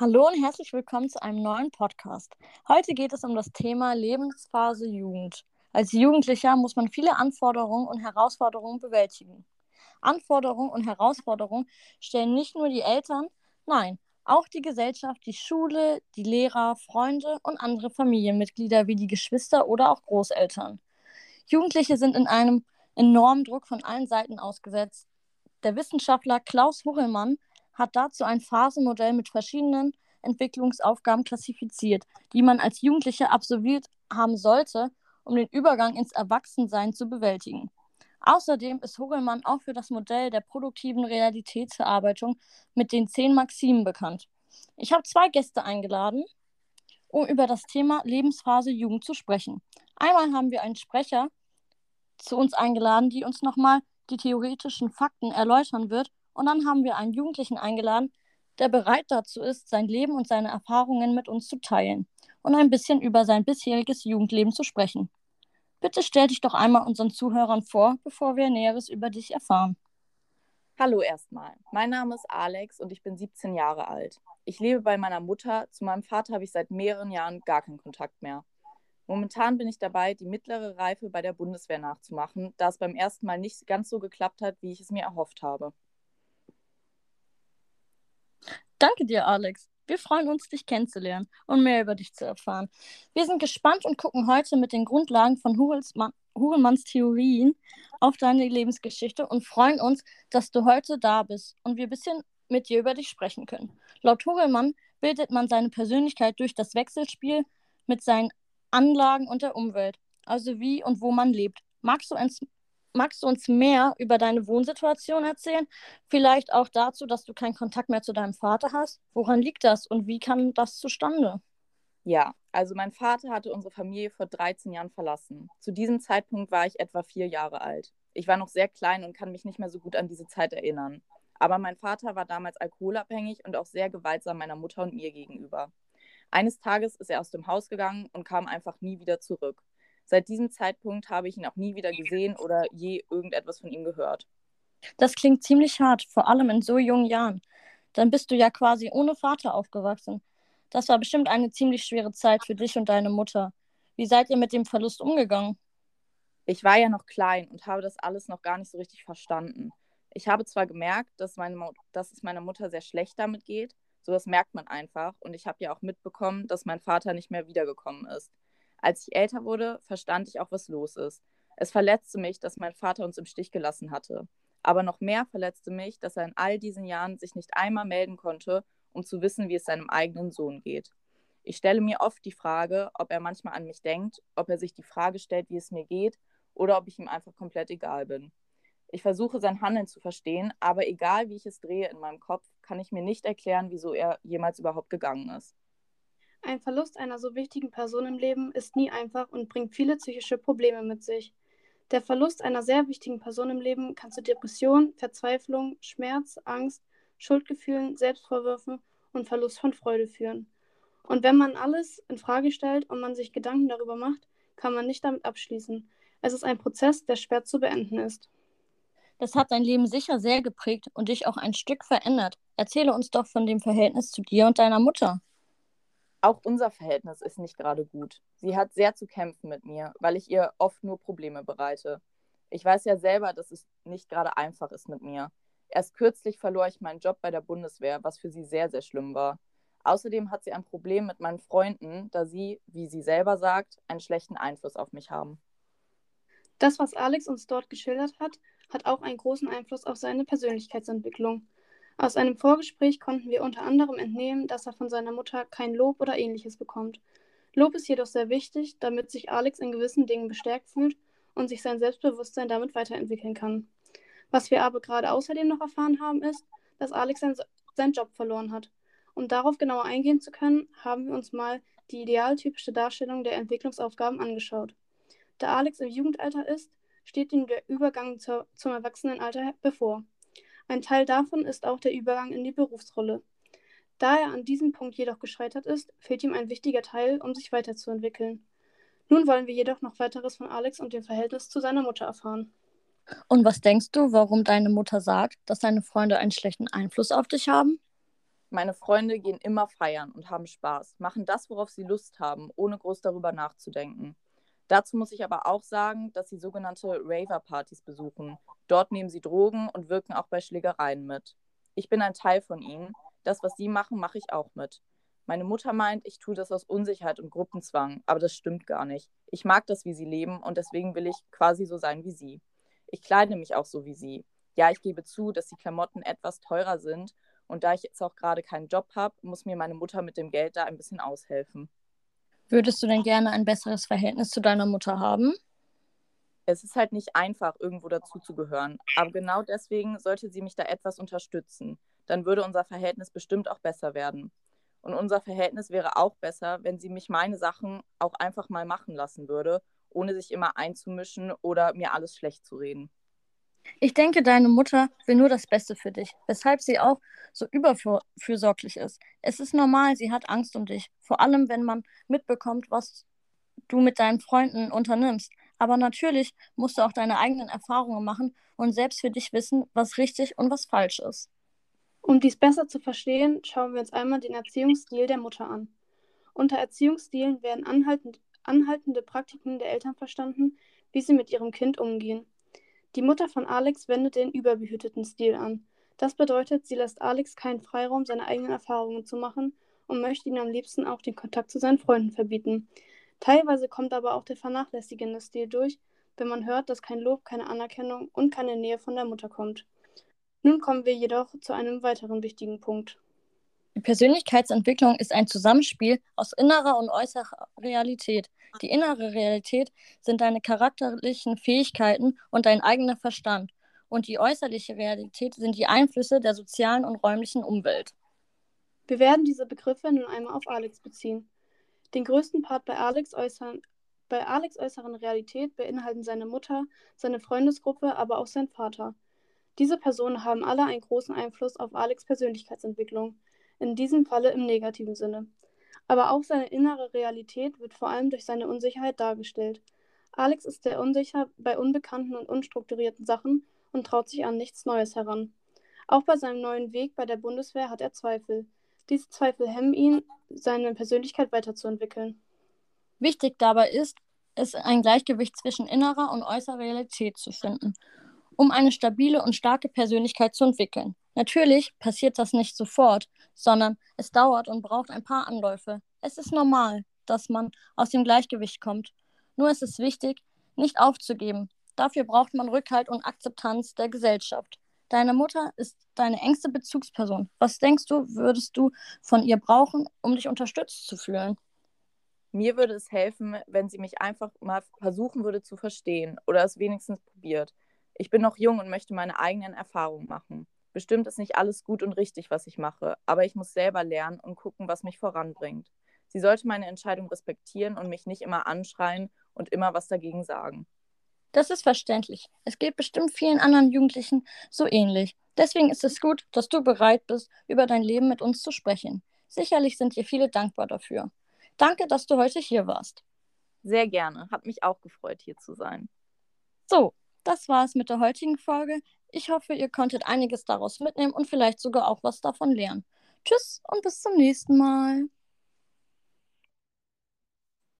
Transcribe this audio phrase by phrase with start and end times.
[0.00, 2.32] Hallo und herzlich willkommen zu einem neuen Podcast.
[2.68, 5.44] Heute geht es um das Thema Lebensphase Jugend.
[5.72, 9.44] Als Jugendlicher muss man viele Anforderungen und Herausforderungen bewältigen.
[10.00, 13.26] Anforderungen und Herausforderungen stellen nicht nur die Eltern,
[13.66, 19.66] nein, auch die Gesellschaft, die Schule, die Lehrer, Freunde und andere Familienmitglieder wie die Geschwister
[19.66, 20.78] oder auch Großeltern.
[21.48, 25.08] Jugendliche sind in einem enormen Druck von allen Seiten ausgesetzt.
[25.64, 27.36] Der Wissenschaftler Klaus Huchelmann
[27.78, 29.92] hat dazu ein Phasenmodell mit verschiedenen
[30.22, 34.90] Entwicklungsaufgaben klassifiziert, die man als Jugendlicher absolviert haben sollte,
[35.24, 37.70] um den Übergang ins Erwachsensein zu bewältigen.
[38.20, 42.38] Außerdem ist Hogelmann auch für das Modell der produktiven Realitätsverarbeitung
[42.74, 44.26] mit den zehn Maximen bekannt.
[44.76, 46.24] Ich habe zwei Gäste eingeladen,
[47.06, 49.62] um über das Thema Lebensphase Jugend zu sprechen.
[49.96, 51.28] Einmal haben wir einen Sprecher
[52.18, 56.96] zu uns eingeladen, die uns nochmal die theoretischen Fakten erläutern wird und dann haben wir
[56.96, 58.12] einen Jugendlichen eingeladen,
[58.60, 62.06] der bereit dazu ist, sein Leben und seine Erfahrungen mit uns zu teilen
[62.42, 65.10] und ein bisschen über sein bisheriges Jugendleben zu sprechen.
[65.80, 69.76] Bitte stell dich doch einmal unseren Zuhörern vor, bevor wir Näheres über dich erfahren.
[70.78, 71.54] Hallo erstmal.
[71.72, 74.20] Mein Name ist Alex und ich bin 17 Jahre alt.
[74.44, 75.66] Ich lebe bei meiner Mutter.
[75.72, 78.44] Zu meinem Vater habe ich seit mehreren Jahren gar keinen Kontakt mehr.
[79.08, 83.26] Momentan bin ich dabei, die mittlere Reife bei der Bundeswehr nachzumachen, da es beim ersten
[83.26, 85.72] Mal nicht ganz so geklappt hat, wie ich es mir erhofft habe.
[88.78, 89.68] Danke dir, Alex.
[89.88, 92.68] Wir freuen uns, dich kennenzulernen und mehr über dich zu erfahren.
[93.12, 97.56] Wir sind gespannt und gucken heute mit den Grundlagen von Hurelmanns Theorien
[97.98, 102.22] auf deine Lebensgeschichte und freuen uns, dass du heute da bist und wir ein bisschen
[102.48, 103.72] mit dir über dich sprechen können.
[104.02, 107.44] Laut Hurelmann bildet man seine Persönlichkeit durch das Wechselspiel
[107.86, 108.30] mit seinen
[108.70, 111.60] Anlagen und der Umwelt, also wie und wo man lebt.
[111.80, 112.40] Magst du uns
[112.94, 115.66] magst du uns mehr über deine Wohnsituation erzählen?
[116.08, 119.00] Vielleicht auch dazu, dass du keinen Kontakt mehr zu deinem Vater hast?
[119.14, 121.40] Woran liegt das und wie kam das zustande?
[122.04, 125.50] Ja, also mein Vater hatte unsere Familie vor 13 Jahren verlassen.
[125.60, 127.92] Zu diesem Zeitpunkt war ich etwa vier Jahre alt.
[128.14, 130.52] Ich war noch sehr klein und kann mich nicht mehr so gut an diese Zeit
[130.52, 131.02] erinnern.
[131.34, 135.70] Aber mein Vater war damals alkoholabhängig und auch sehr gewaltsam meiner Mutter und mir gegenüber.
[136.30, 139.62] Eines Tages ist er aus dem Haus gegangen und kam einfach nie wieder zurück.
[140.10, 143.84] Seit diesem Zeitpunkt habe ich ihn auch nie wieder gesehen oder je irgendetwas von ihm
[143.84, 144.26] gehört.
[144.96, 147.42] Das klingt ziemlich hart, vor allem in so jungen Jahren.
[147.92, 150.22] Dann bist du ja quasi ohne Vater aufgewachsen.
[150.70, 153.52] Das war bestimmt eine ziemlich schwere Zeit für dich und deine Mutter.
[153.96, 155.58] Wie seid ihr mit dem Verlust umgegangen?
[156.46, 159.72] Ich war ja noch klein und habe das alles noch gar nicht so richtig verstanden.
[160.14, 164.24] Ich habe zwar gemerkt, dass, meine, dass es meiner Mutter sehr schlecht damit geht, sowas
[164.24, 168.06] merkt man einfach, und ich habe ja auch mitbekommen, dass mein Vater nicht mehr wiedergekommen
[168.06, 168.32] ist.
[168.78, 171.22] Als ich älter wurde, verstand ich auch, was los ist.
[171.56, 174.28] Es verletzte mich, dass mein Vater uns im Stich gelassen hatte.
[174.62, 178.16] Aber noch mehr verletzte mich, dass er in all diesen Jahren sich nicht einmal melden
[178.16, 180.92] konnte, um zu wissen, wie es seinem eigenen Sohn geht.
[181.42, 184.74] Ich stelle mir oft die Frage, ob er manchmal an mich denkt, ob er sich
[184.74, 186.18] die Frage stellt, wie es mir geht,
[186.54, 188.32] oder ob ich ihm einfach komplett egal bin.
[188.88, 192.44] Ich versuche sein Handeln zu verstehen, aber egal wie ich es drehe in meinem Kopf,
[192.62, 195.54] kann ich mir nicht erklären, wieso er jemals überhaupt gegangen ist.
[196.42, 200.38] Ein Verlust einer so wichtigen Person im Leben ist nie einfach und bringt viele psychische
[200.38, 201.32] Probleme mit sich.
[201.90, 206.82] Der Verlust einer sehr wichtigen Person im Leben kann zu Depression, Verzweiflung, Schmerz, Angst,
[207.16, 208.80] Schuldgefühlen, Selbstvorwürfen
[209.12, 210.46] und Verlust von Freude führen.
[211.02, 214.86] Und wenn man alles in Frage stellt und man sich Gedanken darüber macht, kann man
[214.86, 215.88] nicht damit abschließen.
[216.20, 218.28] Es ist ein Prozess, der schwer zu beenden ist.
[219.18, 222.38] Das hat dein Leben sicher sehr geprägt und dich auch ein Stück verändert.
[222.56, 225.20] Erzähle uns doch von dem Verhältnis zu dir und deiner Mutter.
[226.20, 228.20] Auch unser Verhältnis ist nicht gerade gut.
[228.36, 232.00] Sie hat sehr zu kämpfen mit mir, weil ich ihr oft nur Probleme bereite.
[232.50, 235.30] Ich weiß ja selber, dass es nicht gerade einfach ist mit mir.
[235.68, 239.14] Erst kürzlich verlor ich meinen Job bei der Bundeswehr, was für sie sehr, sehr schlimm
[239.14, 239.38] war.
[239.84, 244.00] Außerdem hat sie ein Problem mit meinen Freunden, da sie, wie sie selber sagt, einen
[244.00, 245.40] schlechten Einfluss auf mich haben.
[246.58, 248.40] Das, was Alex uns dort geschildert hat,
[248.70, 251.46] hat auch einen großen Einfluss auf seine Persönlichkeitsentwicklung.
[252.00, 256.00] Aus einem Vorgespräch konnten wir unter anderem entnehmen, dass er von seiner Mutter kein Lob
[256.00, 257.00] oder ähnliches bekommt.
[257.54, 260.96] Lob ist jedoch sehr wichtig, damit sich Alex in gewissen Dingen bestärkt fühlt
[261.34, 263.66] und sich sein Selbstbewusstsein damit weiterentwickeln kann.
[264.30, 266.46] Was wir aber gerade außerdem noch erfahren haben, ist,
[266.78, 267.34] dass Alex sein,
[267.74, 268.70] seinen Job verloren hat.
[269.14, 271.60] Um darauf genauer eingehen zu können, haben wir uns mal
[271.90, 274.72] die idealtypische Darstellung der Entwicklungsaufgaben angeschaut.
[275.38, 276.70] Da Alex im Jugendalter ist,
[277.04, 280.04] steht ihm der Übergang zur, zum Erwachsenenalter bevor.
[280.68, 283.22] Ein Teil davon ist auch der Übergang in die Berufsrolle.
[283.98, 287.50] Da er an diesem Punkt jedoch gescheitert ist, fehlt ihm ein wichtiger Teil, um sich
[287.50, 288.46] weiterzuentwickeln.
[289.08, 292.52] Nun wollen wir jedoch noch weiteres von Alex und dem Verhältnis zu seiner Mutter erfahren.
[293.26, 297.26] Und was denkst du, warum deine Mutter sagt, dass deine Freunde einen schlechten Einfluss auf
[297.26, 297.80] dich haben?
[298.50, 302.78] Meine Freunde gehen immer feiern und haben Spaß, machen das, worauf sie Lust haben, ohne
[302.78, 304.14] groß darüber nachzudenken.
[304.68, 308.38] Dazu muss ich aber auch sagen, dass sie sogenannte Raver-Partys besuchen.
[308.66, 311.36] Dort nehmen sie Drogen und wirken auch bei Schlägereien mit.
[311.74, 312.92] Ich bin ein Teil von ihnen.
[313.24, 314.82] Das, was sie machen, mache ich auch mit.
[315.24, 319.10] Meine Mutter meint, ich tue das aus Unsicherheit und Gruppenzwang, aber das stimmt gar nicht.
[319.26, 322.40] Ich mag das, wie sie leben und deswegen will ich quasi so sein wie sie.
[322.86, 324.24] Ich kleide mich auch so wie sie.
[324.54, 327.14] Ja, ich gebe zu, dass die Klamotten etwas teurer sind
[327.46, 330.30] und da ich jetzt auch gerade keinen Job habe, muss mir meine Mutter mit dem
[330.30, 331.68] Geld da ein bisschen aushelfen.
[332.50, 335.34] Würdest du denn gerne ein besseres Verhältnis zu deiner Mutter haben?
[336.46, 338.78] Es ist halt nicht einfach, irgendwo dazuzugehören.
[338.96, 341.78] Aber genau deswegen sollte sie mich da etwas unterstützen.
[342.06, 344.32] Dann würde unser Verhältnis bestimmt auch besser werden.
[344.80, 348.94] Und unser Verhältnis wäre auch besser, wenn sie mich meine Sachen auch einfach mal machen
[348.94, 349.60] lassen würde,
[349.90, 352.88] ohne sich immer einzumischen oder mir alles schlecht zu reden.
[353.80, 357.00] Ich denke, deine Mutter will nur das Beste für dich, weshalb sie auch
[357.32, 359.00] so überfürsorglich ist.
[359.22, 363.04] Es ist normal, sie hat Angst um dich, vor allem wenn man mitbekommt, was
[363.68, 365.32] du mit deinen Freunden unternimmst.
[365.58, 369.98] Aber natürlich musst du auch deine eigenen Erfahrungen machen und selbst für dich wissen, was
[369.98, 371.30] richtig und was falsch ist.
[372.00, 375.68] Um dies besser zu verstehen, schauen wir uns einmal den Erziehungsstil der Mutter an.
[376.32, 380.56] Unter Erziehungsstilen werden anhaltend, anhaltende Praktiken der Eltern verstanden,
[380.92, 382.24] wie sie mit ihrem Kind umgehen.
[382.96, 385.66] Die Mutter von Alex wendet den überbehüteten Stil an.
[385.98, 389.52] Das bedeutet, sie lässt Alex keinen Freiraum, seine eigenen Erfahrungen zu machen
[389.86, 392.68] und möchte ihm am liebsten auch den Kontakt zu seinen Freunden verbieten.
[393.20, 395.78] Teilweise kommt aber auch der vernachlässigende Stil durch,
[396.16, 399.66] wenn man hört, dass kein Lob, keine Anerkennung und keine Nähe von der Mutter kommt.
[400.42, 402.98] Nun kommen wir jedoch zu einem weiteren wichtigen Punkt.
[403.78, 408.28] Die Persönlichkeitsentwicklung ist ein Zusammenspiel aus innerer und äußerer Realität.
[408.60, 409.70] Die innere Realität
[410.00, 413.52] sind deine charakterlichen Fähigkeiten und dein eigener Verstand.
[413.88, 417.92] Und die äußerliche Realität sind die Einflüsse der sozialen und räumlichen Umwelt.
[418.88, 421.30] Wir werden diese Begriffe nun einmal auf Alex beziehen.
[421.94, 423.62] Den größten Part bei Alex, äußeren,
[424.08, 426.64] bei Alex äußeren Realität beinhalten seine Mutter,
[426.96, 428.96] seine Freundesgruppe, aber auch sein Vater.
[429.60, 433.16] Diese Personen haben alle einen großen Einfluss auf Alex Persönlichkeitsentwicklung,
[433.58, 435.26] in diesem Falle im negativen Sinne.
[435.86, 439.62] Aber auch seine innere Realität wird vor allem durch seine Unsicherheit dargestellt.
[440.12, 444.96] Alex ist sehr unsicher bei unbekannten und unstrukturierten Sachen und traut sich an nichts Neues
[444.96, 445.32] heran.
[445.86, 448.46] Auch bei seinem neuen Weg bei der Bundeswehr hat er Zweifel.
[448.90, 452.20] Diese Zweifel hemmen ihn, seine Persönlichkeit weiterzuentwickeln.
[452.98, 453.96] Wichtig dabei ist,
[454.34, 457.74] es ein Gleichgewicht zwischen innerer und äußerer Realität zu finden,
[458.36, 460.94] um eine stabile und starke Persönlichkeit zu entwickeln.
[461.18, 465.82] Natürlich passiert das nicht sofort, sondern es dauert und braucht ein paar Anläufe.
[466.00, 468.92] Es ist normal, dass man aus dem Gleichgewicht kommt.
[469.34, 470.22] Nur ist es wichtig,
[470.54, 471.48] nicht aufzugeben.
[471.74, 474.60] Dafür braucht man Rückhalt und Akzeptanz der Gesellschaft.
[474.90, 477.28] Deine Mutter ist deine engste Bezugsperson.
[477.40, 478.70] Was denkst du, würdest du
[479.02, 481.36] von ihr brauchen, um dich unterstützt zu fühlen?
[482.30, 486.60] Mir würde es helfen, wenn sie mich einfach mal versuchen würde zu verstehen oder es
[486.60, 487.52] wenigstens probiert.
[487.94, 490.46] Ich bin noch jung und möchte meine eigenen Erfahrungen machen.
[490.72, 494.20] Bestimmt ist nicht alles gut und richtig, was ich mache, aber ich muss selber lernen
[494.20, 495.70] und gucken, was mich voranbringt.
[496.08, 500.66] Sie sollte meine Entscheidung respektieren und mich nicht immer anschreien und immer was dagegen sagen.
[501.32, 502.30] Das ist verständlich.
[502.44, 505.16] Es geht bestimmt vielen anderen Jugendlichen so ähnlich.
[505.36, 509.02] Deswegen ist es gut, dass du bereit bist, über dein Leben mit uns zu sprechen.
[509.28, 511.10] Sicherlich sind dir viele dankbar dafür.
[511.58, 513.04] Danke, dass du heute hier warst.
[513.62, 514.28] Sehr gerne.
[514.30, 515.88] Hat mich auch gefreut, hier zu sein.
[516.66, 516.94] So,
[517.24, 518.80] das war es mit der heutigen Folge.
[519.10, 522.84] Ich hoffe, ihr konntet einiges daraus mitnehmen und vielleicht sogar auch was davon lernen.
[523.24, 525.08] Tschüss und bis zum nächsten Mal.